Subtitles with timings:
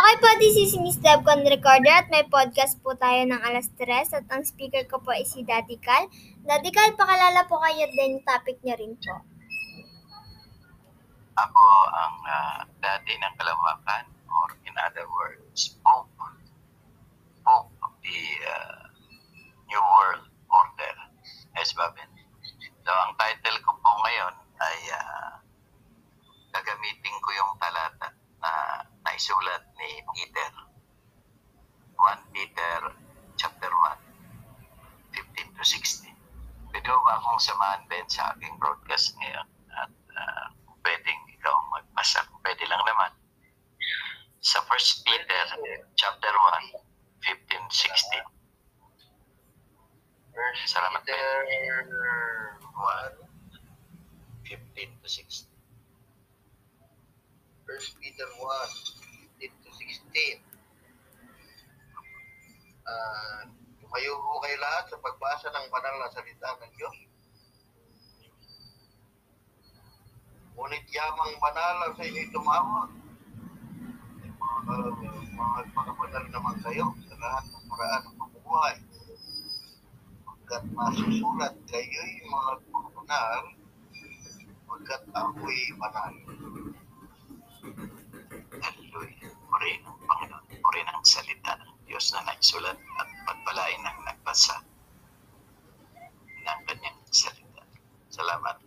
[0.00, 4.08] Okay po, this is Miss Debcon Recorder at may podcast po tayo ng alas 3
[4.16, 6.08] at ang speaker ko po ay si Daddy Cal.
[6.40, 9.20] Daddy Cal, pakalala po kayo din topic niya rin po.
[11.36, 16.08] Ako ang uh, dati ng Kalawakan or in other words, Pope.
[17.44, 18.80] Pope of the uh,
[19.68, 20.96] New World Order.
[21.60, 22.08] Yes, Babin.
[22.88, 24.32] So, ang title ko po ngayon
[24.64, 25.44] ay uh,
[26.56, 28.50] gagamitin ko yung talata na
[29.20, 30.48] naisulat ni Peter.
[31.92, 32.88] 1 Peter
[33.36, 34.00] chapter 1,
[35.12, 36.08] 15 to 16.
[36.72, 39.44] Pwede ba akong samahan din sa aking broadcast ngayon?
[39.76, 42.24] At uh, pwedeng ikaw magbasa.
[42.40, 43.12] Pwede lang naman.
[44.40, 45.44] Sa 1 Peter
[46.00, 46.80] chapter 1,
[47.20, 48.24] 15, 16.
[50.64, 51.92] Salamat, Peter Ben.
[52.72, 53.29] 1,
[64.60, 66.96] lahat sa pagbasa ng banal na salita ng Diyos.
[70.54, 72.28] Ngunit yamang banal ang sa inyo'y
[75.40, 78.76] mga pagkabanal naman kayo sa lahat ng paraan ng pamumuhay.
[80.28, 83.42] Pagkat masusulat kayo'y mga pagkabanal,
[84.68, 86.12] pagkat ako'y banal.
[88.60, 89.32] Hallelujah.
[89.48, 90.44] Purihin ang Panginoon.
[90.60, 93.98] Purihin ang salita ng Diyos na naisulat at pagpalain ang
[94.30, 94.62] nagbasa
[96.46, 97.66] ng kanyang salita.
[98.14, 98.62] Salamat.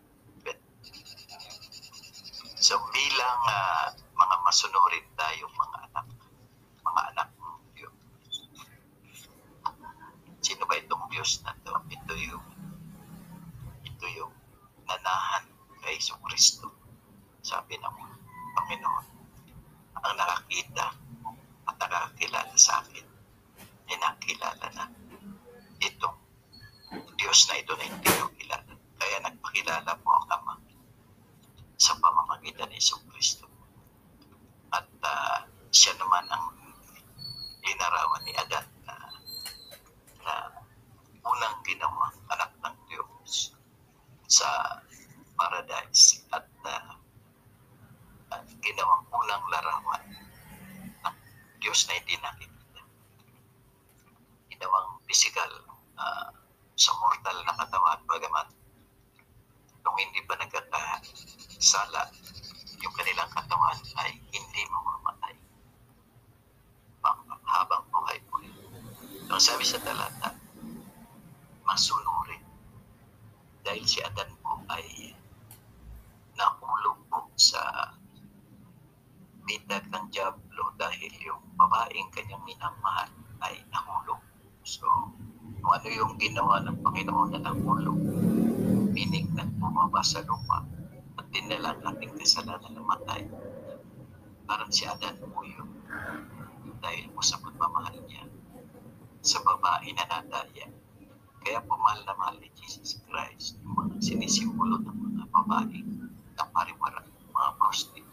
[2.60, 6.08] So bilang ah, mga masunurin tayo mga anak,
[6.84, 7.96] mga anak ng Diyos.
[10.44, 11.72] Sino ba itong Diyos na to?
[11.88, 12.48] Ito yung
[13.88, 14.36] ito yung
[14.84, 15.48] nanahan
[15.80, 16.76] kay Iso Kristo.
[17.40, 17.98] Sabi ng
[18.60, 19.06] Panginoon,
[19.96, 20.92] ang nakakita
[21.72, 23.08] at nakakilala sa akin
[23.88, 25.04] ay nakilala na
[25.84, 26.18] itong
[27.20, 28.74] Diyos na ito na hindi ko kilala.
[28.96, 30.56] Kaya nagpakilala po ang Ama
[31.76, 33.50] sa pamamagitan ni Iso Kristo.
[34.72, 36.56] At ah, siya naman ang
[37.64, 38.96] linarawan ni Adan na,
[40.24, 40.34] na
[41.24, 43.52] unang ginawang anak ng Diyos
[44.30, 44.80] sa
[45.36, 46.96] paradise at ah,
[48.34, 50.04] at ginawang unang larawan
[51.04, 51.18] ng
[51.60, 52.82] Diyos na hindi nakikita.
[54.50, 55.52] Ginawang physical
[55.98, 56.34] ah,
[56.74, 58.48] sa mortal na katawan bagamat
[59.86, 62.02] nung hindi pa nagkakasala
[62.82, 65.36] yung kanilang katawan ay hindi mamamatay
[67.04, 68.58] Pang- habang buhay po yun.
[69.28, 70.32] So, ang sabi sa talata,
[71.68, 72.40] masunurin
[73.60, 75.12] dahil si Adan po ay
[76.40, 77.60] nahulog po sa
[79.44, 83.12] bitag ng Diablo dahil yung babaeng kanyang minamahal
[83.44, 84.24] ay nahulog.
[84.64, 84.88] So,
[85.44, 88.00] ano yung ginawa ng Panginoon na nahulog,
[88.96, 90.64] meaning nagpumaba sa lupa
[91.20, 93.28] at dinala ang ating kasalanan na matay.
[94.48, 95.68] Parang si Adan po yun
[96.80, 98.24] dahil po sa pagmamahal niya
[99.24, 100.68] sa babae na nadaya.
[101.40, 105.80] Kaya po mahal na mahal ni Jesus Christ yung mga sinisimbolo ng mga babae
[106.36, 108.12] na pariwara, mga prostitute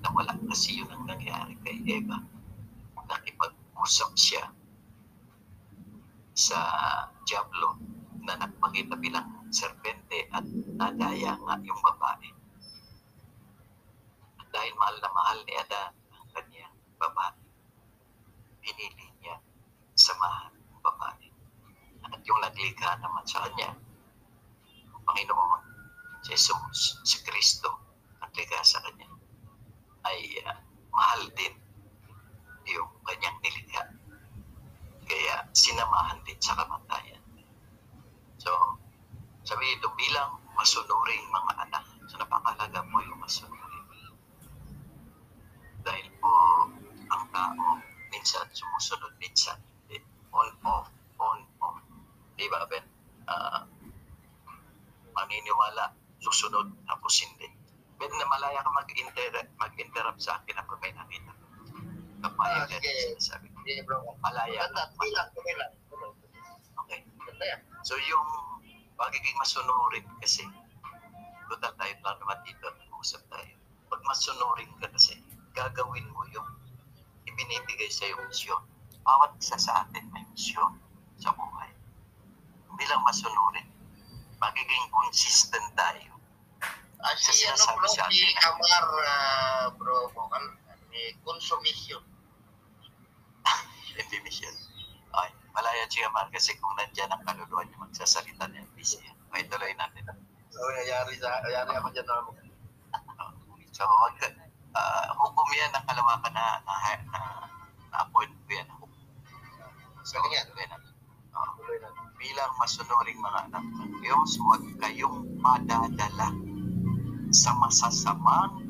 [0.00, 2.24] na wala kasi yun ang nangyari kay Eva.
[3.04, 4.44] Nakipag-usap siya
[6.32, 6.60] sa
[7.58, 7.74] Diablo
[8.22, 10.46] na nagpakita bilang serpente at
[10.78, 12.30] nadaya nga yung babae.
[14.38, 17.42] At dahil mahal na mahal ni Adan ang kanyang babae,
[18.62, 19.42] pinili niya
[19.98, 21.26] samahan ang babae.
[22.14, 23.74] At yung naglikha naman sa kanya,
[24.94, 25.62] ang Panginoon,
[26.22, 27.74] si Jesus, si Kristo,
[28.22, 29.10] naglikha sa kanya
[30.06, 30.62] ay ah,
[30.94, 31.58] mahal din
[32.70, 33.82] yung kanyang nilikha.
[35.10, 37.17] Kaya sinamahan din sa kamatayan.
[38.48, 38.56] So,
[39.44, 41.84] sabi ito bilang masunuring mga anak.
[42.08, 43.84] So, napakalaga po yung masunuring.
[45.84, 46.32] Dahil po
[47.12, 47.76] ang tao
[48.08, 50.00] minsan sumusunod, minsan hindi.
[50.32, 50.88] On, off,
[51.20, 51.76] on, off.
[52.40, 52.88] Di ba, Ben?
[53.28, 53.68] Ah,
[55.12, 55.92] maniniwala,
[56.24, 57.52] susunod, tapos hindi.
[58.00, 61.36] Ben, na malaya ka mag-interrupt, mag-interrupt sa akin kapag may nakita.
[62.24, 62.88] Kapaya Ah, ka sige.
[62.88, 63.60] din sinasabi ko.
[63.60, 64.16] Hindi, bro.
[64.24, 64.88] Malaya ka.
[64.96, 65.52] okay lang, okay
[67.88, 68.28] So yung
[69.00, 70.44] pagiging masunurin kasi
[71.48, 73.56] total tayo lang naman dito nag-usap tayo.
[73.88, 75.16] Pag masunurin ka kasi,
[75.56, 76.44] gagawin mo yung
[77.24, 78.60] ibinibigay sa yung misyon.
[79.08, 80.76] Bawat isa sa atin may misyon
[81.16, 81.72] sa buhay.
[82.68, 83.64] Hindi lang masunurin.
[84.36, 86.12] Magiging consistent tayo.
[87.16, 88.36] Si Kasi ano bro, si atin.
[88.52, 90.44] Amar, ah, bro, Bokal,
[90.92, 92.04] may consumption.
[93.96, 94.52] definition.
[94.60, 94.67] Ay,
[95.58, 99.02] malaya siya man kasi kung nandyan ang kaluluwa niya magsasalita niya, busy.
[99.34, 100.06] May tuloy natin.
[100.54, 102.22] So, yayari, sa, yayari ako dyan na
[103.76, 106.74] So, uh, hukom yan ng kalawakan na, na,
[107.10, 107.20] na,
[107.90, 108.70] na appoint ko yan.
[110.06, 110.46] So, yan.
[110.54, 110.94] tuloy natin.
[111.34, 111.90] Na.
[112.18, 116.34] bilang masunuring mga anak ng Diyos, huwag kayong madadala
[117.34, 118.62] sa masasamang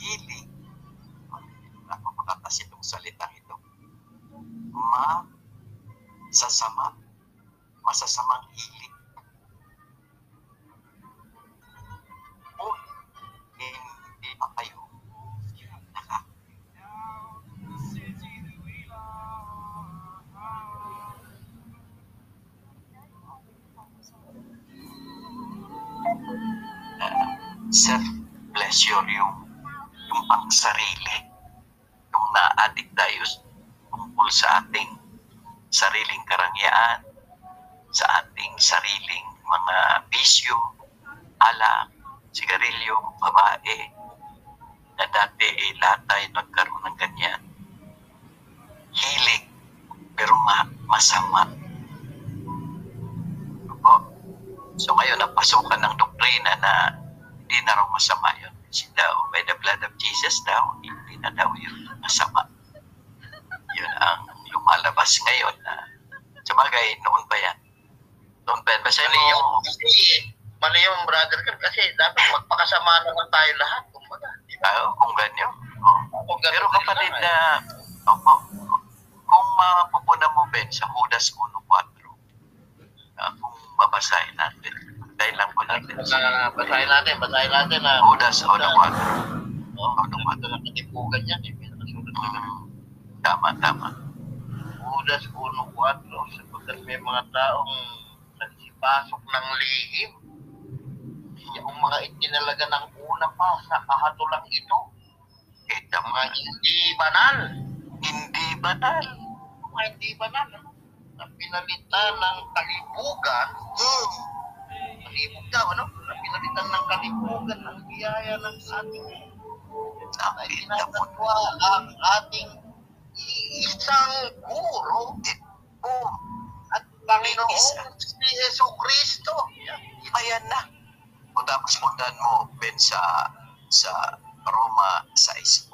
[0.00, 0.48] hiling.
[1.84, 3.56] Napapakatas itong salitang ito.
[4.72, 5.37] Ma
[6.30, 6.92] sasama.
[7.84, 8.94] Masasamang hiling.
[12.60, 12.66] O
[13.56, 14.78] hindi pa kayo
[15.94, 16.18] nakakita.
[27.68, 29.44] self-pleasure yung
[30.08, 31.28] yung pang sarili
[32.10, 33.22] yung na-addict tayo
[33.92, 34.97] tungkol sa ating
[35.78, 37.06] sariling karangyaan
[37.94, 39.76] sa ating sariling mga
[40.10, 40.58] bisyo
[41.38, 41.94] alak,
[42.34, 43.78] sigarilyo, babae
[44.98, 47.40] na dati eh, lahat tayo nagkaroon ng ganyan
[48.90, 49.46] hilig
[50.18, 51.46] pero ma masama
[53.68, 53.94] Opo.
[54.74, 56.98] So ngayon, napasukan ng doktrina na
[57.46, 58.50] hindi na raw masama yun.
[58.66, 62.42] Kasi daw, by the blood of Jesus daw, hindi na daw yun masama.
[63.78, 64.37] Yun ang
[64.68, 65.80] lumalabas ngayon na
[66.44, 67.56] sa bagay, noon pa yan.
[68.44, 68.84] Noon pa yan.
[68.84, 69.88] Basta Mali yung, mo, kasi,
[70.60, 73.82] mali yung brother ka kasi dapat magpakasama naman tayo lahat.
[73.88, 74.28] Kumbaga.
[74.28, 74.68] ba?
[74.68, 75.52] ah, kung ganyan.
[75.80, 76.20] Oh.
[76.28, 77.64] Kung ganun Pero kapatid na,
[78.12, 78.32] opo,
[79.24, 84.72] kung mapupunan mo, Ben, sa Judas 1.4, ah, kung babasahin natin,
[85.16, 88.52] dahil lang po natin Basta- basahin natin, basahin natin na Judas 1.4.
[89.80, 91.56] Oo, oh, naman na katipugan yan eh.
[91.56, 92.68] Mm,
[93.22, 94.07] tama, tama.
[95.08, 97.74] Judas 1.4 sapagkat may mga taong
[98.36, 100.12] nagsipasok ng lihim.
[101.56, 104.78] Yung mga itinalaga ng una pa sa kahatulang ito.
[105.64, 107.36] Kita mo, Mga hindi banal.
[108.04, 109.04] hindi banal.
[109.72, 110.44] Mga hindi banal.
[110.44, 110.76] Ano?
[111.16, 113.48] Na pinalitan ng kalibugan.
[113.80, 114.08] Hmm.
[115.08, 115.84] Kalibog daw, ano?
[115.88, 119.08] Na pinalitan ng kalibugan ng biyaya ng ating
[120.36, 120.52] ay
[121.64, 122.67] ang ating
[123.58, 124.12] isang
[124.46, 125.18] guro
[125.84, 126.10] oh,
[126.74, 127.58] at Panginoong
[127.98, 129.34] si Yeso Kristo.
[129.64, 129.80] Yan.
[130.14, 130.60] ayan na.
[131.38, 132.98] O tapos puntahan mo, Ben, sa,
[133.70, 133.92] sa
[134.42, 135.70] Roma 6.1.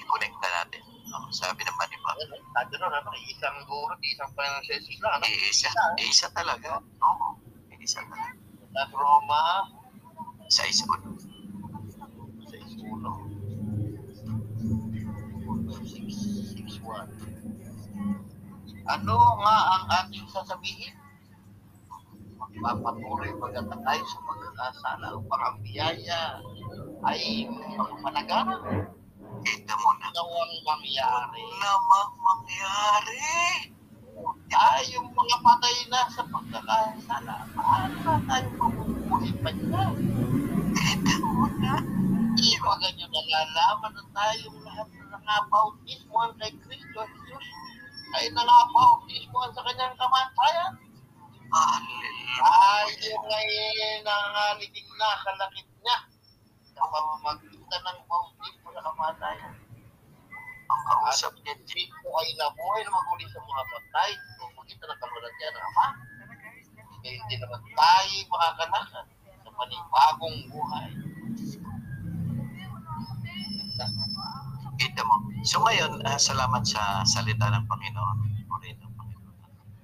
[0.00, 0.82] I-connecta natin.
[1.12, 1.28] No?
[1.28, 2.16] Sabi naman ni Bob,
[2.56, 5.20] Sabi nun, ano, isang guro, isang Panginoong si Jesus lang.
[5.20, 5.24] Ano?
[5.28, 5.68] iisa,
[6.00, 6.80] iisa talaga.
[6.80, 7.36] Oo,
[7.76, 8.32] iisa talaga.
[8.74, 9.68] At Roma
[10.48, 11.23] 6.1.
[16.84, 18.84] 6.1.
[18.84, 20.92] Ano nga ang ating sasabihin?
[22.36, 26.44] Magpapatuloy maganda tayo sa pagkakasala upang ang biyaya
[27.08, 27.48] ay
[27.80, 28.60] magpanagana.
[29.40, 30.12] Kita mo na.
[30.12, 31.42] Nawang mangyari.
[31.58, 33.32] Namang mangyari.
[34.54, 39.92] Ay, yung mga patay na sa pagkakasala, paano na tayo mabubuhay pa dyan?
[40.76, 41.74] Kita mo na.
[42.38, 44.88] Iwagan nyo nalalaman na tayong lahat
[45.24, 47.46] na nangabautismoan kay Kristo Jesus
[48.14, 50.72] ay nangabautismoan sa kanyang kamatayan.
[53.00, 53.48] Yung ay
[54.04, 55.98] nangangaliging na sa lakit niya
[56.76, 59.54] sa pamamagitan ng bautismo sa kamatayan.
[60.64, 65.34] Ang kausap niya, Kristo ay nabuhay na maguli sa mga patay kung makita ng kalulan
[65.40, 65.86] niya ng Ama.
[67.04, 69.06] Kaya hindi naman tayo makakanasan
[69.44, 70.88] sa panibagong buhay.
[74.74, 75.24] Kita mo.
[75.44, 78.18] So ngayon, ah, salamat sa salita ng Panginoon.
[78.48, 79.36] Purihin ng Panginoon.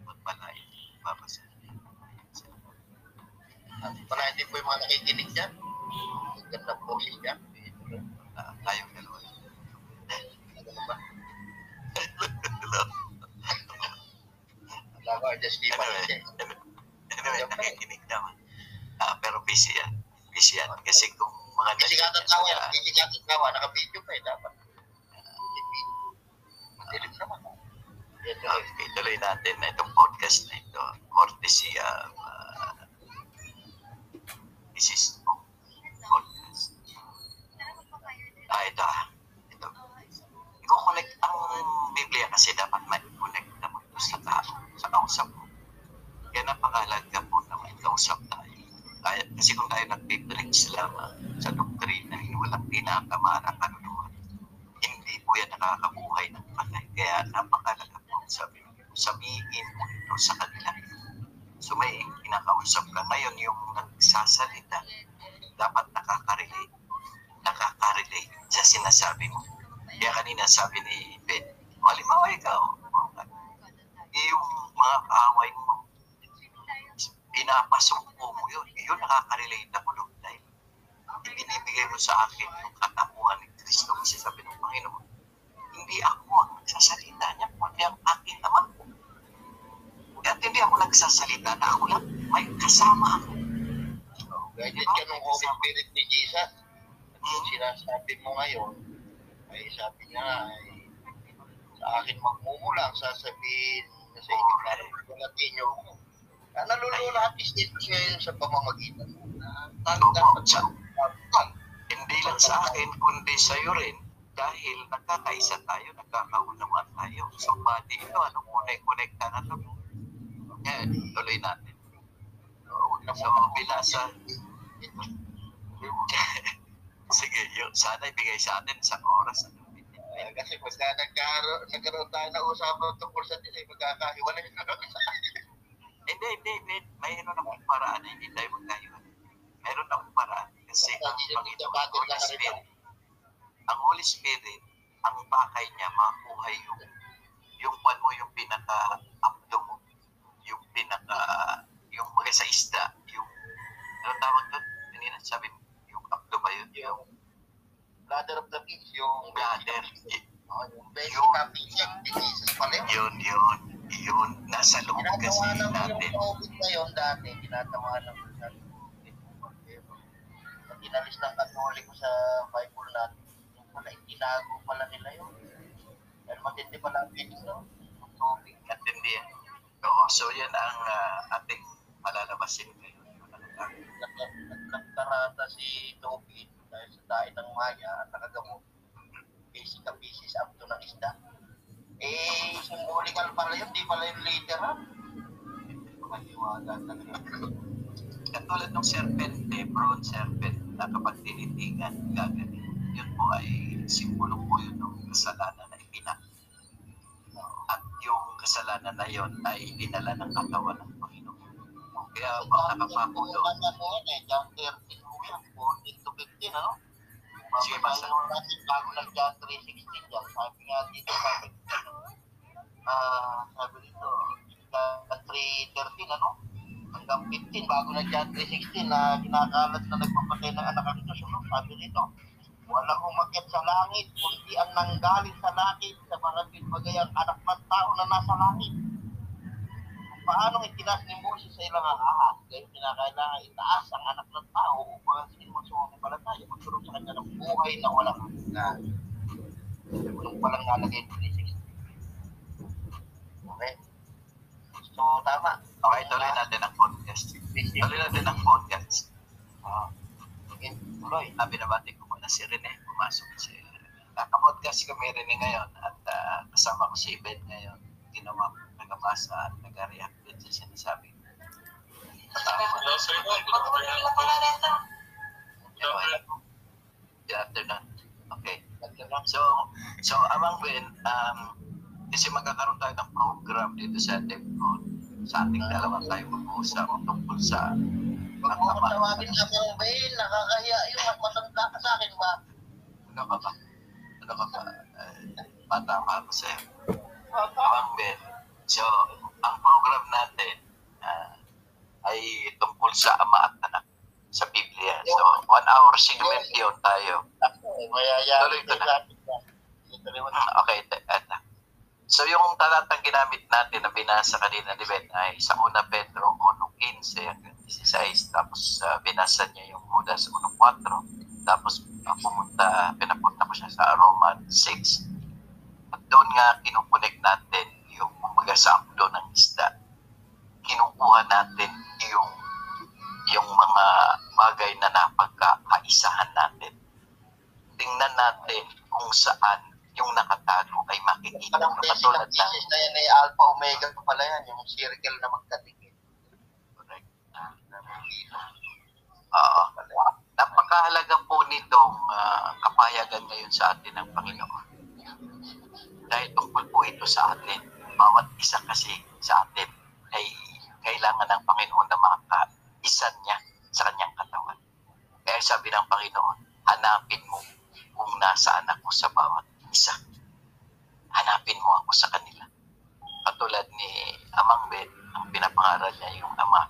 [0.08, 0.66] Magpalain.
[1.04, 1.42] Babasa.
[3.80, 5.50] Hindi po yung mga nakikinig dyan,
[6.50, 7.38] ganda po rin dyan.
[8.34, 9.18] Ah, tayong dalawa.
[15.00, 16.20] Wala ko, just pa Anyway, rin.
[17.10, 18.34] anyway, nakikinig naman.
[18.96, 19.92] Ah, pero busy yan.
[20.30, 20.68] Busy yan.
[20.80, 24.52] Kasi kung mga Hindi ka nandiyan tatawa, sa- hindi ka tatawa, naka-video pa eh, dapat.
[26.90, 27.38] Madilim naman.
[28.26, 28.66] Yan, tuloy.
[28.66, 30.82] Okay, tuloy natin na itong podcast na ito.
[31.06, 32.82] Courtesy of uh,
[34.75, 35.23] this is
[36.02, 36.75] podcast.
[38.50, 39.06] Ah, ito ah.
[39.54, 39.70] Ito.
[40.66, 41.38] I-connect ang
[41.94, 45.47] Biblia kasi dapat may connect na mo ito sa tao, sa kausap mo.
[46.35, 48.50] Kaya napakahalaga po na may kausap tayo.
[49.06, 54.11] Kaya, kasi kung tayo nag-preach lamang sa doktrina, yung walang pinakamana kaluluwa,
[55.61, 56.79] nakakabuhay ng patay.
[56.94, 58.61] Kaya napakalaga po sabi
[58.94, 60.70] sabihin mo ito sa kanila.
[61.61, 64.82] So may kinakausap ka ngayon yung nagsasalita,
[65.54, 66.75] dapat nakaka-relate.
[67.47, 69.40] Nakaka-relate sa sinasabi mo.
[69.87, 71.44] Kaya kanina sabi ni Ben,
[71.80, 72.61] halimbawa ikaw,
[74.11, 75.85] yung mga kaaway mo,
[77.30, 78.66] pinapasumpo mo yun.
[78.75, 80.42] Yun nakaka-relate ako doon dahil
[81.28, 85.09] ibinibigay mo sa akin yung katapuhan ni Kristo kasi sabi ng Panginoon,
[85.90, 88.87] hindi ako ang nagsasalita niya, kundi ang aking naman po.
[90.23, 93.30] At hindi ako nagsasalita na ako lang, may kasama ako.
[94.54, 96.50] Guided ka ng Holy Spirit ni Jesus.
[97.11, 98.73] At yung sinasabi mo ngayon,
[99.50, 100.78] ay sabi niya nga, ay
[101.75, 103.82] sa akin magmumulang, sasabihin
[104.14, 105.90] na sa inyo, para pagkalatin niyo ako.
[106.54, 109.26] Na nalululatis dito ngayon sa pamamagitan mo.
[109.42, 109.66] Na
[109.99, 111.50] Oo, sa- tagdag
[111.90, 114.09] Hindi lang sa akin, kundi sa iyo rin.
[114.40, 117.28] Dahil nagkakaisa tayo, nagkakaunawaan tayo.
[117.37, 119.73] So, body ito, ano, connect-connecta na ito.
[120.64, 121.76] Yan, tuloy natin.
[123.12, 124.09] So, binasa.
[127.20, 127.73] Sige, yun.
[127.76, 129.44] Sana ibigay sa atin isang oras.
[129.44, 129.61] Ano,
[130.20, 135.00] Eh, kasi pagka nagkaroon, nagkaroon tayo na usapan tungkol sa din, eh, magkakahiwalay na sa
[136.11, 136.76] hindi, hindi, hindi.
[136.99, 139.12] Mayroon akong paraan na hindi tayo magkahiwalay.
[139.64, 140.49] Meron akong paraan.
[140.66, 142.69] Kasi ang Panginoon, Holy Spirit,
[143.70, 144.60] ang Holy Spirit,
[145.06, 146.80] ang pakay niya, makuha yung,
[147.62, 149.74] yung kwan mo, yung pinaka-abdo mo,
[150.44, 151.18] yung pinaka,
[151.94, 152.84] yung mga sa isda,
[153.14, 153.28] yung,
[154.04, 154.64] ano tawag doon?
[154.92, 156.70] Kanina, sabi mo, yung abdo ba yun?
[156.74, 157.02] Yung
[158.10, 159.86] Brother of the Peace, yung bladder.
[160.50, 161.30] Oh, yung basic Yun.
[161.30, 162.90] na picture ni Jesus pala yun.
[162.90, 163.58] Yun, yun,
[164.02, 164.30] yun.
[164.50, 166.10] Nasa loob kasi Tinatawanan ko natin.
[166.10, 168.46] yung COVID ngayon dati, tinatawanan ko sa
[170.66, 172.10] Pag inalis ng katoliko sa
[172.50, 173.19] Bible natin,
[173.70, 175.32] pala, itinago pala nila yun.
[176.26, 177.66] Dahil matindi pala ang feeling no?
[178.02, 178.56] Ang COVID.
[178.66, 179.26] Natindi yan.
[179.80, 181.62] Oo, so yan ang ah, ating
[182.04, 183.06] malalabasin ngayon.
[183.32, 183.44] Ang
[184.70, 188.62] Nagkatarata si Tobin dahil sa dahil ng Maya at nakagamot.
[189.50, 191.10] Basic na pieces up to ng isda.
[192.00, 194.76] Eh, symbolical pala yun, di pala yung literal.
[196.00, 197.14] Pagkatiwaga talaga.
[198.30, 202.69] Katulad ng serpente, bronze serpent, na kapag tinitigan, gagaling.
[203.00, 203.49] Yun po ay
[203.88, 206.21] simbolo po yun ng kasalanan na ipinak.
[207.73, 211.40] At yung kasalanan na yun ay dinala ng katawan ng Panginoon.
[212.12, 213.57] Kaya baka nakapako doon.
[214.28, 216.76] John 13 mo yan, 14 to 15, ano?
[217.64, 217.80] Sige.
[217.80, 220.25] Babasahin natin bago ng John 3.16 yan.
[220.37, 221.47] Sabi nga dito, sabi
[222.85, 224.09] ah, sabi dito,
[224.69, 226.28] John 3.13, ano?
[226.92, 231.40] Hanggang 15, bago ng John 3.16 na kinakalat na nagpapatay ng anak ng Diyos, ano?
[231.49, 232.02] Sabi dito,
[232.70, 237.88] walang umakyat sa langit, kundi ang nanggaling sa langit sa mga pinbagayang anak ng tao
[237.98, 238.72] na nasa langit
[240.30, 245.26] paano itinas ni Moses sa ilang ahas dahil kinakailangan itaas ang anak ng tao upang
[245.26, 248.78] ang sino magsumampalataya magkaroon sa kanya ng buhay na walang hanggan.
[249.90, 251.58] Walang walang nalagay ng 360.
[253.42, 253.72] Okay?
[254.94, 255.58] So, tama.
[255.82, 257.34] Okay, tuloy natin ang podcast.
[257.34, 259.10] Tuloy natin ang podcast.
[259.66, 259.90] Ah,
[260.54, 261.26] sige, tuloy.
[261.40, 262.70] Ah, binabati ko muna si Rene.
[262.87, 263.54] Pumasok si
[264.14, 267.78] Naka-podcast kami Rene ngayon at ah, kasama ko si Ben ngayon.
[268.14, 271.10] Ginawa ko nagabasa at nag-react din sa sinasabi.
[272.30, 273.18] Hello, sir.
[277.26, 277.84] Good afternoon.
[278.38, 278.62] Okay.
[279.26, 279.42] So,
[280.02, 281.38] so amang Ben, um,
[282.10, 284.80] kasi magkakaroon tayo ng program dito sa DevCon.
[285.26, 287.75] Sa ating dalawa tayo mag-uusap tungkol sa
[288.50, 292.33] Akong tawagin na kung bail, nakakahiya yung mas matanda ka sa akin ba?
[293.11, 293.50] ano ka ba?
[294.23, 294.62] Ano ka ba?
[294.99, 295.23] Uh,
[295.71, 296.59] bata pa ako sa'yo.
[297.30, 298.19] Amang Ben.
[298.66, 298.83] So,
[299.42, 300.57] ang program natin
[301.02, 301.35] ah,
[302.11, 302.19] ay
[302.59, 303.85] tungkol sa ama at anak
[304.30, 304.99] sa Biblia.
[305.07, 307.26] So, one hour segment yun tayo.
[307.42, 308.99] Ako, Tuloy ko na.
[310.30, 310.42] na.
[310.64, 311.37] Okay, eto.
[312.11, 316.35] So yung talatang ginamit natin na binasa kanina ni Ben ay sa una Pedro
[316.83, 323.52] 1.15 hanggang 16 tapos uh, binasa niya yung Judas 1.4 tapos uh, pumunta, pinapunta ko
[323.54, 329.78] siya sa Roman 6 at doon nga kinukunik natin yung kumbaga sa abdo ng isda.
[330.64, 331.70] Kinukuha natin
[332.06, 332.30] yung
[333.30, 333.86] yung mga
[334.34, 336.74] bagay na napagkakaisahan natin.
[337.78, 341.58] Tingnan natin kung saan yung nakatago ay makikita.
[341.58, 345.79] Katulad ang ng na yan ay alpha omega pa pala yan, yung circle na magkatikit.
[348.10, 348.58] Correct.
[349.30, 350.10] Ah, Oo.
[350.34, 354.70] Napakahalaga po nitong ah, kapayagan ngayon sa atin ng Panginoon.
[357.00, 357.64] ito sa atin.
[357.96, 358.92] Bawat isa kasi
[359.24, 359.64] sa atin
[360.12, 360.24] ay
[360.84, 363.40] kailangan ng Panginoon na maka-isa niya
[363.72, 364.60] sa kanyang katawan.
[365.24, 366.38] Kaya sabi ng Panginoon,
[366.68, 367.40] hanapin mo
[367.96, 369.96] kung nasaan ako sa bawat isa.
[371.08, 372.44] Hanapin mo ako sa kanila.
[373.24, 376.68] Katulad ni Amang Ben, ang pinapangaral niya yung ama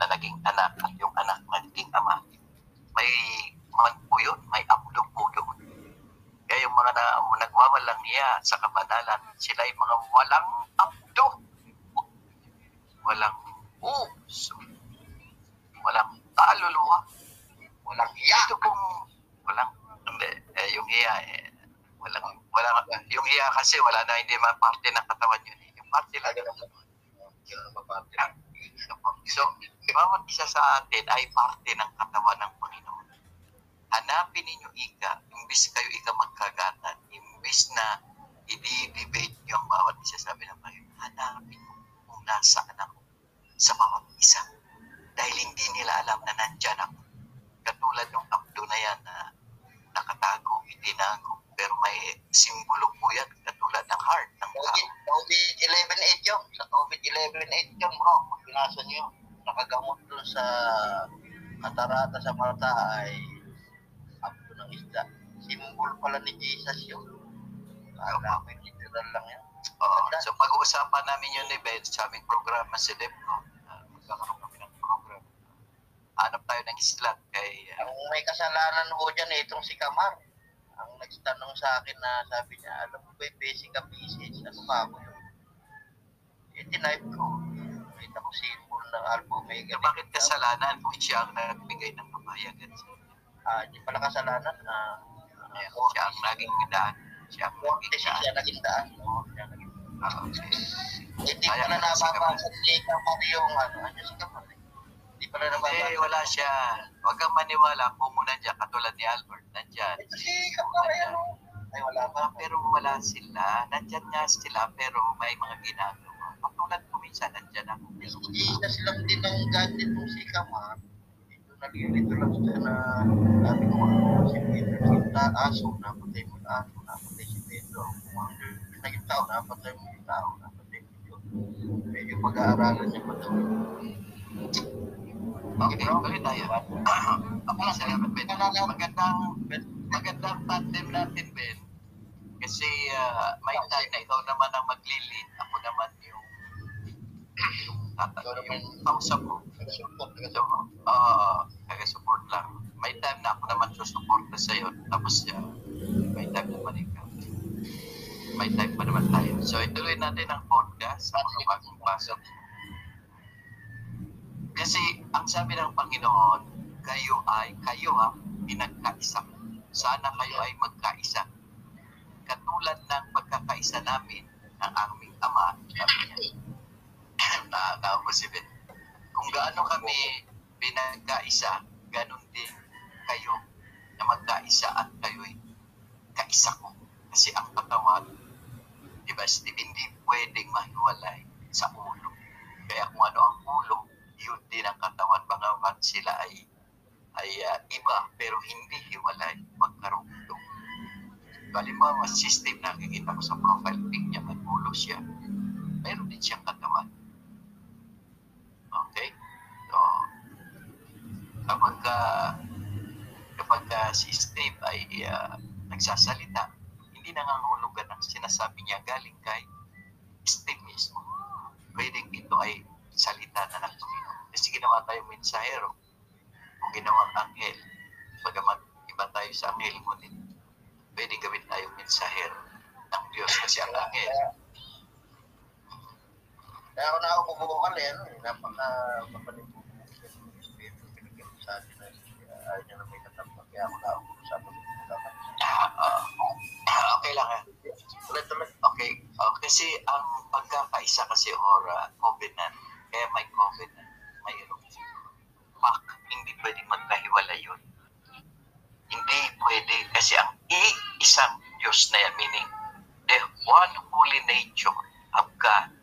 [0.00, 2.24] na naging anak at yung anak na naging ama.
[2.96, 3.10] May
[3.68, 5.60] man po yun, may abdo po doon.
[6.48, 7.04] Kaya yung mga na,
[8.18, 11.26] niya sa kabanalan, sila ay mga walang abdo.
[13.06, 13.38] Walang
[13.78, 14.58] puso.
[15.86, 16.98] Walang kaluluwa.
[17.86, 18.42] Walang hiya.
[18.50, 18.82] Ito pong
[19.46, 19.70] walang,
[20.02, 21.46] hindi, eh, yung hiya, eh,
[22.02, 22.74] walang, walang,
[23.06, 25.62] yung hiya kasi wala na, hindi man parte ng katawan yun.
[25.62, 25.70] eh.
[25.78, 26.74] Yung parte lang ng
[29.28, 29.44] So,
[29.92, 33.06] bawat isa sa atin ay parte ng katawan ng Panginoon.
[33.92, 38.07] Hanapin ninyo ika, imbis kayo ika magkagatan, imbis na
[38.48, 41.74] i-debate nyo ang bawat isa sabi ng Panginoon, hanapin mo
[42.08, 42.98] kung nasaan ako
[43.60, 44.40] sa bawat isa.
[45.12, 46.98] Dahil hindi nila alam na nandyan ako.
[47.66, 49.16] Katulad ng abdo na yan na
[49.92, 54.62] nakatago, itinago, pero may simbolo po yan, katulad ng heart ng tao.
[54.62, 56.42] COVID, COVID 11.8 yun.
[56.54, 58.14] Sa COVID 11.8 yun, bro.
[58.30, 59.04] Pag binasa niyo,
[59.42, 60.44] nakagamot dun sa
[61.58, 62.70] katarata sa mata
[63.02, 63.12] ay
[64.22, 65.02] abdo ng isda.
[65.42, 67.27] Simbol pala ni Jesus yun.
[67.98, 69.42] Alam namin, literal lang yan.
[69.82, 69.98] Oo.
[70.22, 73.34] So pag-uusapan namin yun ni Ben sa aming programa si Debco.
[73.66, 75.22] Uh, magkakaroon kami ng program.
[76.18, 80.18] Hanap tayo ng islat kay uh, Ang may kasalanan ho dyan eh, itong si Kamar.
[80.78, 84.42] Ang nagtanong sa akin na sabi niya, alam mo ba yung basic ka pieces?
[84.46, 85.18] Ano ba ako yun?
[86.58, 87.24] Eh, tinype ko.
[87.98, 89.74] Nakita ko symbol ng Alpha Omega.
[89.74, 92.86] so, bakit kasalanan kung siya ang nagbigay ng kapayagan sa
[93.48, 94.76] Ah, hindi pala kasalanan na
[95.56, 96.94] Ayan, siya ang naging daan.
[97.28, 98.34] Siya ang Forte naging siya daan.
[98.34, 98.86] naging daan.
[98.98, 99.66] Oo, siya naging
[99.98, 100.22] Ah.
[101.18, 103.76] Hindi pala pala si nababasa ni Kamar yung ano.
[103.82, 104.54] Ano si Kamar eh?
[105.10, 105.90] Hindi pala nababasa.
[105.90, 106.52] Eh, wala siya.
[107.02, 109.96] Huwag kang maniwala kung muna dyan, katulad ni Albert, nandyan.
[110.14, 111.12] Si Kamar yan.
[111.12, 111.34] oh.
[111.68, 112.30] Ay, wala pa.
[112.32, 113.66] Pero wala sila.
[113.68, 116.26] Nandyan nga sila, pero may mga ginagawa.
[116.38, 117.84] Katulad ko minsan, nandyan ako.
[117.98, 120.78] Hindi na silang din ang God nitong si Kamar.
[121.58, 122.74] Ito nalilito lang siya na
[123.42, 127.82] sabi ko ano, si Pedro na aso, napatay mo na aso, napatay si Pedro.
[128.14, 131.20] Ano yung naging tao, napatay mo yung tao, napatay mo yun.
[131.90, 133.34] Medyo pag-aaralan niya pa daw.
[135.58, 136.44] Okay, tuloy tayo.
[136.46, 138.28] okay, salamat, Ben.
[138.30, 139.18] Magandang,
[139.90, 141.58] magandang tandem natin, Ben.
[142.38, 145.26] Kasi uh, may time na ikaw naman ang maglilid.
[145.42, 146.26] Ako naman yung
[147.66, 149.42] yung tata, yung kausap mo.
[149.58, 150.42] Nag-support, So,
[150.86, 152.62] uh, taga-support lang.
[152.78, 154.70] May time na ako naman susuporta sa'yo.
[154.86, 155.50] Tapos, uh,
[156.14, 157.06] may time naman ikaw.
[158.38, 159.42] May time pa naman tayo.
[159.42, 162.20] So, ituloy natin ang podcast sa mga bagong pasok.
[164.54, 166.42] Kasi, ang sabi ng Panginoon,
[166.86, 168.14] kayo ay, kayo ha,
[168.46, 169.26] pinagkaisa.
[169.74, 171.26] Sana kayo ay magkaisa.
[172.22, 174.22] Katulad ng pagkakaisa namin
[174.62, 176.47] ng aming ama, sabi
[178.18, 178.42] si Ben
[179.14, 180.26] kung gaano kami
[180.58, 182.50] pinagkaisa, ganun din
[183.06, 183.34] kayo
[183.98, 185.34] na magkaisa at kayo'y
[186.14, 186.70] kaisa ko.
[187.10, 188.06] Kasi ang katawan,
[189.06, 191.22] di ba Steve, hindi pwedeng mahiwalay
[191.54, 192.10] sa ulo.
[192.66, 193.78] Kaya kung ano ang ulo,
[194.18, 195.22] yun din ang katawan.
[195.26, 196.46] Bagamat sila ay
[197.18, 200.44] ay ah, iba pero hindi hiwalay magkarugtong.
[201.54, 205.02] Halimbawa, system na nakikita ko sa profile pic niya, may ulo siya.
[205.82, 206.86] Meron din siyang katawan.
[208.68, 209.08] Okay?
[209.68, 209.78] So,
[211.48, 211.96] kapag ka,
[213.40, 215.40] kapag ka si Steve ay ah,
[215.72, 216.52] nagsasalita,
[216.92, 219.40] hindi nangangulugan ang sinasabi niya galing kay
[220.28, 221.00] Steve mismo.
[221.72, 222.60] Pwedeng ito ay
[222.92, 224.20] salita na ng Panginoon.
[224.36, 225.72] Kasi ginawa tayo mensahero
[226.60, 227.56] kung ginawang anghel.
[228.20, 228.60] Bagamat
[228.92, 230.12] iba tayo sa anghel, ngunit
[231.00, 232.36] pwedeng gawin tayong mensahero
[232.92, 234.12] ng Diyos kasi ang anghel.
[236.76, 239.57] Kaya ako na ako bumukal eh, ano eh,
[241.48, 241.72] napaka kapalit po.
[241.72, 243.00] Pinigyan ko sa atin na uh, ayaw na may.
[243.48, 245.12] Kaya ako na ako usapan ko dapat.
[245.42, 247.40] Ah, ah, okay lang ha.
[248.72, 248.90] Okay.
[249.18, 252.54] Oh, kasi ang pagkakaisa kasi or uh, covenant,
[252.92, 253.90] kaya may covenant,
[254.22, 254.64] mayroong
[255.58, 257.60] pact, hindi pwedeng magkahiwala yun.
[258.88, 262.48] Hindi pwede kasi ang iisang Diyos na yan, meaning
[263.10, 264.78] the one holy nature
[265.18, 265.74] of God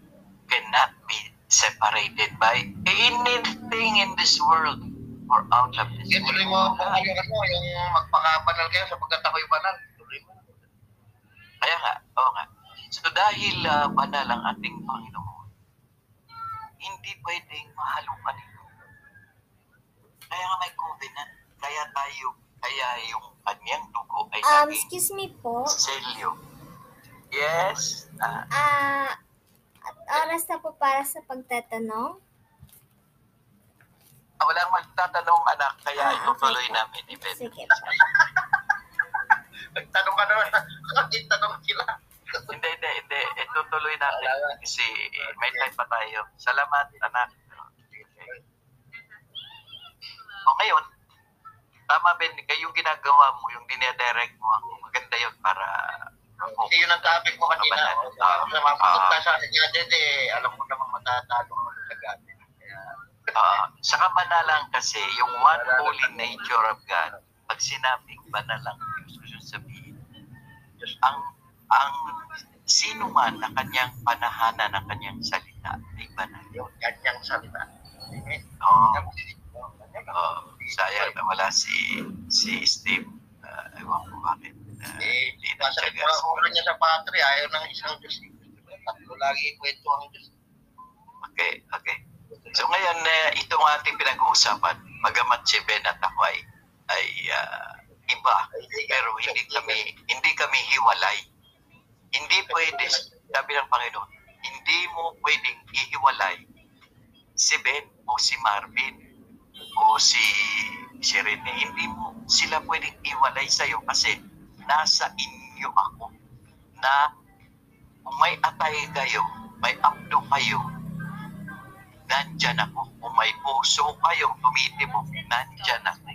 [0.47, 1.17] cannot be
[1.51, 4.94] separated by anything in this world
[5.27, 6.75] or out of this Sige, tuloy mo world.
[6.75, 9.75] po kayo ano, yung magpakabanal kayo sapagkat ako'y banal.
[9.95, 10.33] Tuloy mo.
[11.57, 12.45] Kaya nga, oo nga.
[12.89, 15.47] So dahil ah, banal ang ating Panginoon,
[16.77, 18.61] hindi pwedeng mahalukan ito.
[20.25, 21.31] Kaya nga may covenant.
[21.55, 22.27] Kaya tayo,
[22.59, 25.65] kaya yung kanyang dugo ay Um, naging excuse me po.
[25.65, 26.37] selyo.
[27.29, 28.05] Yes.
[28.15, 29.11] Ah, Ah,
[29.81, 32.21] at oras na po para sa pagtatanong.
[34.37, 37.03] Walang magtatanong anak, kaya Ah, itutuloy okay namin.
[37.07, 37.33] Ibet.
[37.33, 37.63] Sige.
[39.75, 40.47] Nagtanong ka naman.
[40.93, 41.83] Nagtanong sila.
[42.45, 43.21] Hindi, hindi, hindi.
[43.37, 44.85] Itutuloy natin kasi
[45.37, 46.25] may time pa tayo.
[46.35, 47.29] Salamat, anak.
[47.87, 48.43] Okay.
[50.43, 50.83] O ngayon,
[51.85, 55.65] tama Ben, kayo yung ginagawa mo, yung dinedirect mo, maganda yun para
[56.35, 57.73] Kasi yun ang topic mo kanina.
[57.73, 57.95] Mabanal.
[58.03, 59.21] Kung sa mapunta Ah.
[59.23, 61.64] sa gadget eh, alam mo namang matatalo
[63.35, 69.99] Ah, sa kabanalan kasi, yung one holy nature of God, pag sinabing banalang gusto sabihin,
[71.03, 71.17] ang
[71.69, 71.91] ang
[72.65, 76.41] sino man na kanyang panahanan ng kanyang salita ay banal.
[76.55, 77.61] yung kanyang salita.
[78.65, 78.87] Oo.
[80.15, 83.05] Oh, sayang na wala si si Steve.
[83.45, 84.53] Uh, ewan ko bakit.
[84.81, 88.17] Uh, Eh, nasa mga niya sa patri, ayaw ng isang Diyos.
[88.85, 90.33] Tatlo lagi kwento ang Diyos.
[91.31, 91.97] Okay, okay.
[92.55, 96.39] So ngayon, uh, itong ating pinag-uusapan, magamat si Ben at ako ay,
[96.87, 97.75] ay ah,
[98.07, 98.35] iba,
[98.87, 99.75] pero hindi kami
[100.07, 101.19] hindi kami hiwalay.
[102.15, 102.87] Hindi pwede,
[103.35, 106.47] sabi ng Panginoon, hindi mo pwedeng ihiwalay
[107.35, 109.03] si Ben o si Marvin
[109.75, 110.23] o si
[111.03, 111.19] si.
[111.19, 114.15] Hindi mo sila pwedeng iwalay sa'yo kasi
[114.63, 116.07] nasa inyo ako
[116.79, 117.11] na
[117.99, 119.21] kung may atay kayo,
[119.59, 120.74] may abdo kayo,
[122.09, 122.85] nandyan ako.
[123.01, 126.09] Kung may puso kayong tumitibok, nandyan ako.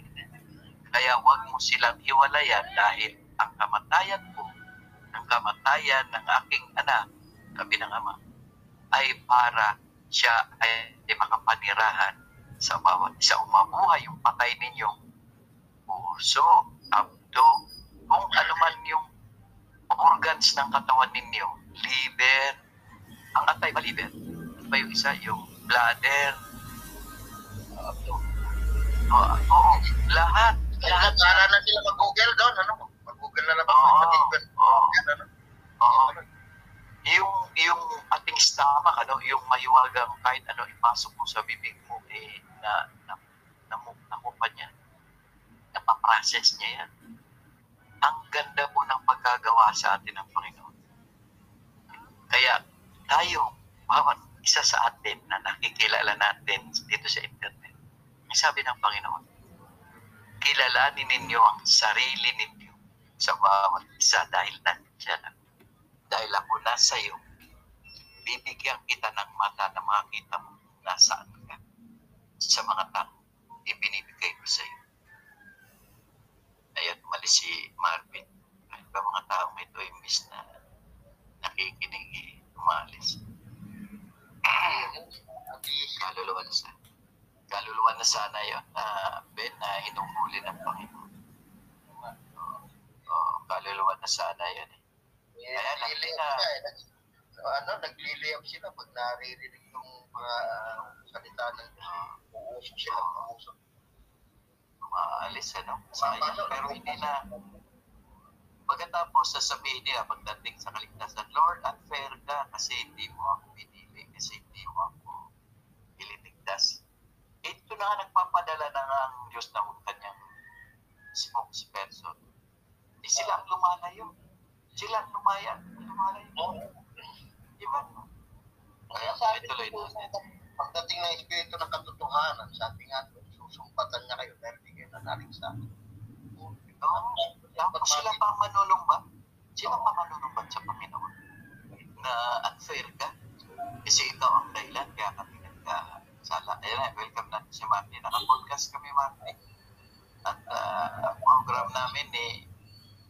[0.90, 4.42] Kaya huwag mo silang hiwalayan dahil ang kamatayan ko,
[5.14, 7.06] ang kamatayan ng aking anak,
[7.54, 8.18] sabi ng ama,
[8.90, 9.78] ay para
[10.10, 12.14] siya ay, makapanirahan
[12.58, 13.38] sa bawat isa.
[13.46, 14.98] Umabuhay yung patay ninyong
[15.86, 16.42] puso,
[16.90, 17.46] abdo,
[18.10, 19.06] kung ano man yung
[19.94, 22.50] organs ng katawan ninyo, liver,
[23.38, 24.10] ang atay ba liver?
[24.58, 25.14] Ano ba yung isa?
[25.22, 26.34] Yung bladder,
[27.78, 28.14] abdo.
[29.10, 29.74] Oo, oo,
[30.10, 30.54] lahat.
[30.80, 32.54] Lahat, para na sila mag-google doon.
[32.66, 32.72] Ano?
[33.06, 33.66] Mag-google na lang.
[33.70, 34.02] Oo,
[34.58, 34.86] oo.
[35.80, 36.04] Oo.
[37.06, 37.82] Yung, yung
[38.18, 43.14] ating stomach, ano, yung mahiwagang kahit ano ipasok mo sa bibig mo, eh, na, na,
[43.70, 44.68] na, na nakupa niya.
[45.70, 46.90] Napaprocess niya yan.
[48.00, 50.76] Ang ganda po ng pagkagawa sa atin ng Panginoon.
[52.30, 52.62] Kaya
[53.10, 53.52] tayo,
[53.90, 57.74] bawat isa sa atin na nakikilala natin dito sa internet,
[58.26, 59.24] may sabi ng Panginoon,
[60.40, 62.72] kilalanin ninyo ang sarili ninyo
[63.20, 65.42] sa bawat isa dahil nandiyan ako.
[66.10, 67.14] Dahil ako nasa iyo,
[68.24, 71.56] bibigyan kita ng mata na makita mo nasaan ka
[72.40, 73.20] sa mga tao
[73.70, 74.80] ibinibigay ko sa iyo.
[76.80, 78.26] Ayan, umalis si Marvin.
[78.70, 80.38] Kahit ba mga taong ito, imbis na
[81.44, 83.20] nakikinig, eh, umalis.
[86.00, 86.78] Kaluluwa na sana.
[87.50, 88.84] Kaluluwa na sana yun na
[89.34, 91.12] Ben na hinuhuli ng Panginoon.
[93.10, 94.80] Oo, kaluluwa na sana yun eh.
[95.40, 96.58] Eh, nagliliyap eh.
[96.66, 96.88] Nag-
[97.40, 102.20] Ano, nagliliyap sila pag naririnig yung mga ah, salita ng Diyos.
[102.36, 103.00] Uusok sila,
[103.32, 103.56] uusok.
[104.90, 105.80] Maalis ano?
[105.96, 106.36] Sayang.
[106.36, 107.24] Pero hindi na.
[108.68, 113.56] Pagkatapos sasabihin niya pagdating sa kaligtasan, Lord, unfair ka kasi hindi mo ako
[114.70, 115.12] hindi mo ako
[115.98, 116.86] ililigtas.
[117.42, 120.20] Ito na nga nagpapadala na nga ang Diyos ng kanyang
[121.10, 122.14] spokesperson.
[123.02, 124.14] Eh, sila ang lumalayo.
[124.78, 125.58] Sila ang lumaya.
[125.74, 126.70] Lumalayo.
[127.58, 127.82] Di ba?
[128.90, 130.24] Kaya sabi ko, natin.
[130.54, 135.30] pagdating ng Espiritu ng katotohanan, sabi nga doon, susumpatan niya kayo dahil di kayo nanalig
[135.34, 135.70] sa akin.
[136.38, 137.10] Oo.
[137.58, 139.02] Tapos sila pa ang manunumbat.
[139.58, 141.12] Sila pa manunumbat sa Panginoon.
[142.00, 142.12] Na
[142.52, 143.09] unfair ka.
[149.10, 149.36] Martin.
[150.20, 152.32] At ah, program namin eh,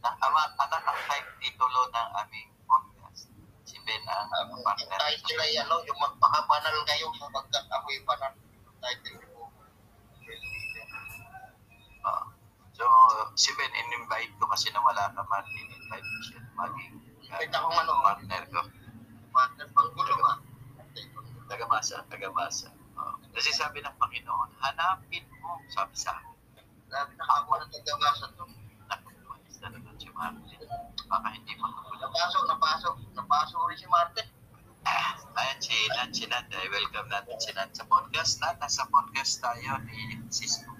[0.00, 3.28] na, ama, anak ang type titulo ng aming podcast.
[3.66, 4.96] Si Ben ang Ang partner.
[4.96, 8.00] title ay ano, yung magpakabanal kayo sapagkat ako'y.
[8.00, 9.42] Yung title ko.
[12.00, 12.24] Oo.
[12.72, 12.84] so,
[13.36, 15.66] si Ben, in-invite ko kasi na wala ka, Martin.
[15.68, 16.94] Invite ko siya maging
[17.28, 18.60] ah, Invite akong ano, partner ko.
[19.30, 20.38] partner panggulo ah.
[21.50, 22.70] Tagamasa, tagamasa.
[23.30, 26.34] Kasi sabi ng Panginoon, hanapin mo, sabi sa akin.
[26.90, 28.44] Sabi na ako ng tagawasan to.
[28.90, 30.60] Naku, malis na naman si Martin.
[31.06, 32.10] Baka hindi makapula.
[32.10, 32.94] Napasok, napasok, napasok.
[33.14, 34.26] Napasuri si Martin.
[34.82, 36.48] Ah, ayan si Nat, si Nat.
[36.50, 38.42] Eh, welcome natin si Nat sa podcast.
[38.42, 40.72] Nat, nasa podcast tayo ni Cisco.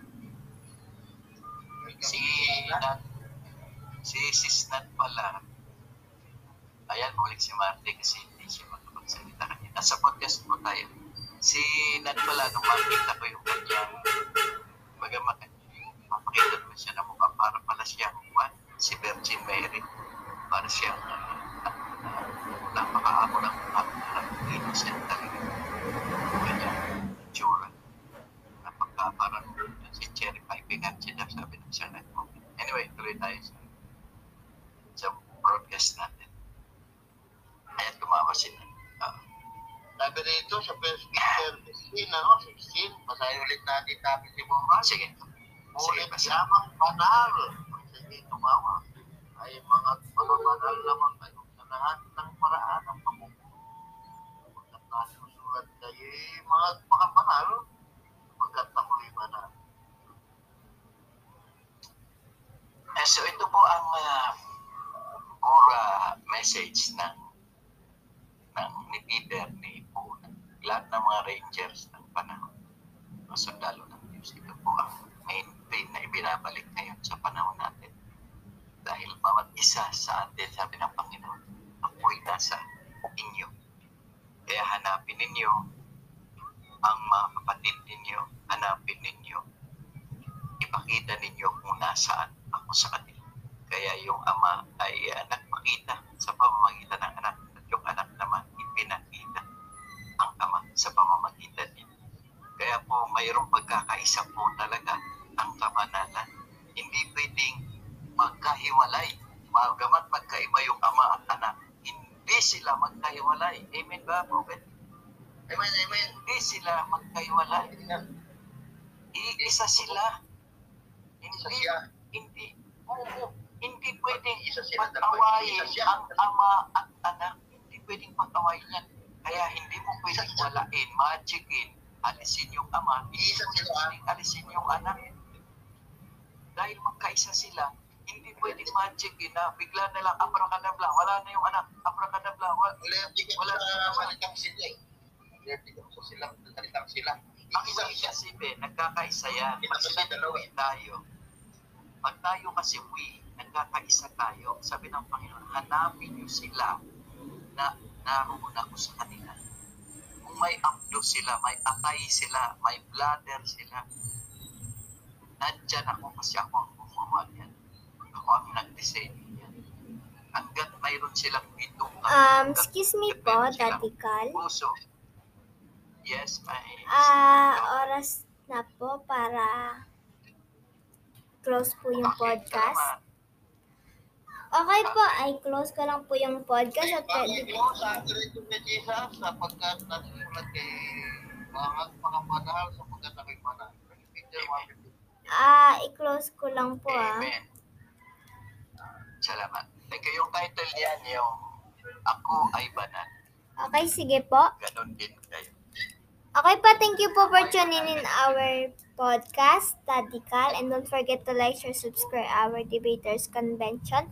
[2.01, 2.23] Si
[2.67, 2.99] Nat,
[4.03, 5.45] si Sis Nat pala.
[6.91, 9.79] Ayan, ulit si Marty kasi hindi siya makapagsalita kanina.
[9.79, 11.00] Nasa podcast po tayo.
[11.41, 11.57] Si
[12.05, 13.93] Nat pala, nung makita ko yung kanyang
[15.01, 15.41] magamak,
[16.13, 19.81] mapakita ko siya na mukha para pala siyang one, si Virgin Mary.
[20.53, 21.41] Para siyang uh,
[22.77, 23.57] napakaamo ng.
[24.53, 25.41] Innocent talaga.
[26.45, 26.81] Kanyang
[27.33, 27.73] tsura.
[28.61, 29.49] Napaka parang
[29.97, 32.05] si Cherry Piping at siya sabi ng siya na
[32.61, 33.57] Anyway, tuloy tayo sa,
[34.93, 35.07] sa
[35.41, 36.29] broadcast natin.
[37.81, 38.61] Ayan, tumawa si Nat.
[38.61, 38.70] Ah,
[40.01, 41.61] Sabi rito sa first Peter
[41.93, 44.81] 16, ano, 16, basahin ulit natin natin si Bumba.
[44.81, 45.13] ah, sige.
[45.77, 46.41] Ngunit basa.
[46.41, 47.33] yamang banal,
[47.93, 48.81] sige, tumawa,
[49.45, 53.53] ay mga pamamanal naman kayo sa lahat ng paraan ng pamumuhay.
[54.57, 57.49] Pagkat nasusulat kayo, eh, mga pakabanal,
[58.41, 59.53] pagkat ako'y banal.
[62.97, 64.33] Eh, so ito po ang uh,
[65.45, 65.77] core
[66.33, 67.17] message ng
[68.57, 69.80] ng ni Peter ni
[70.65, 72.55] lahat ng mga rangers ng panahon
[73.31, 74.91] mga sundalo ng Diyos ito po ang
[75.23, 77.95] main theme na ibinabalik ngayon sa panahon natin.
[78.83, 81.43] Dahil bawat isa sa atin sabi ng Panginoon
[81.79, 82.59] ako'y nasa
[83.15, 83.47] inyo.
[84.51, 85.51] Kaya hanapin ninyo
[86.81, 88.19] ang mga kapatid ninyo
[88.51, 89.39] hanapin ninyo
[90.59, 93.25] ipakita ninyo kung nasaan ako sa kanila.
[93.71, 97.37] Kaya yung ama ay uh, nagpakita sa pamamagitan ng anak
[102.71, 104.95] Kaya po mayroong pagkakaisa po talaga
[105.43, 106.29] ang kamanalan.
[106.71, 107.67] Hindi pwedeng
[108.15, 109.11] magkahiwalay.
[109.51, 113.67] Magamat magkaiba yung ama at anak, hindi sila magkahiwalay.
[113.75, 114.63] Amen ba, Prophet?
[115.51, 116.09] Amen, amen.
[116.15, 117.75] Hindi sila magkahiwalay.
[119.19, 120.23] Iisa sila.
[121.27, 121.67] Hindi,
[122.15, 122.55] hindi,
[122.87, 124.41] oo, hindi pwedeng
[124.79, 127.35] pag-awayin ang ama at anak.
[127.51, 128.87] Hindi pwedeng pag-awayin yan.
[129.27, 133.73] Kaya hindi mo pwedeng walain, magicin, alisin yung ama, hindi Isa mo sila.
[133.77, 134.97] pwedeng alisin yung anak.
[136.57, 137.73] Dahil magkaisa sila,
[138.09, 143.55] hindi pwedeng magicin na bigla na lang abracadabra, wala na yung anak, abracadabra, wala, Wala
[143.55, 143.95] sa naman.
[143.97, 144.77] salitang sila eh.
[146.01, 147.13] Silang salitang sila.
[147.51, 148.11] Ang siya.
[148.15, 149.59] sabihin, nagkakaisa yan.
[149.59, 150.35] Pag dalawa.
[150.39, 150.95] we tayo,
[152.01, 156.79] pag tayo kasi we, nagkakaisa tayo, sabi ng Panginoon, hanapin niyo sila
[157.59, 157.75] na
[158.07, 159.30] naroon ako sa kanila.
[160.41, 163.85] May abdo sila, may atay sila, may bladder sila,
[165.37, 167.53] nandyan ako kasi ako ang gumawa yan.
[168.11, 169.55] Ako ang nag-design yan.
[170.31, 174.33] Hanggat mayroon silang pitong Um, excuse me po, Daddy Cal.
[174.33, 174.73] puso.
[176.03, 176.57] Yes, may...
[176.89, 179.45] Ah, oras na po para
[181.41, 182.81] close po yung Okay, podcast.
[182.81, 183.10] salamat.
[184.51, 188.59] Okay po, ay close ko lang po yung podcast at pwede mo sa Agrito ni
[188.67, 190.71] Jesus sapagkat nasusulat kay
[191.55, 194.75] mga pakamanahal sapagkat ako'y 1:15.
[195.31, 197.23] Ah, i-close ko lang po ah.
[197.23, 197.47] Amen.
[199.23, 199.71] Salamat.
[199.91, 200.23] You.
[200.23, 201.35] Yung title yan, yung
[202.07, 203.07] Ako ay Banal.
[203.71, 204.51] Okay, sige po.
[204.59, 205.51] Ganon din kayo.
[206.31, 210.55] Okay po, thank you po for tuning in our podcast, Tadical.
[210.55, 214.07] And don't forget to like, share, subscribe our Debaters Convention,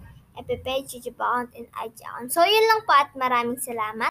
[0.47, 2.31] YouTube account, and account.
[2.31, 4.07] So, yun lang po at maraming salamat.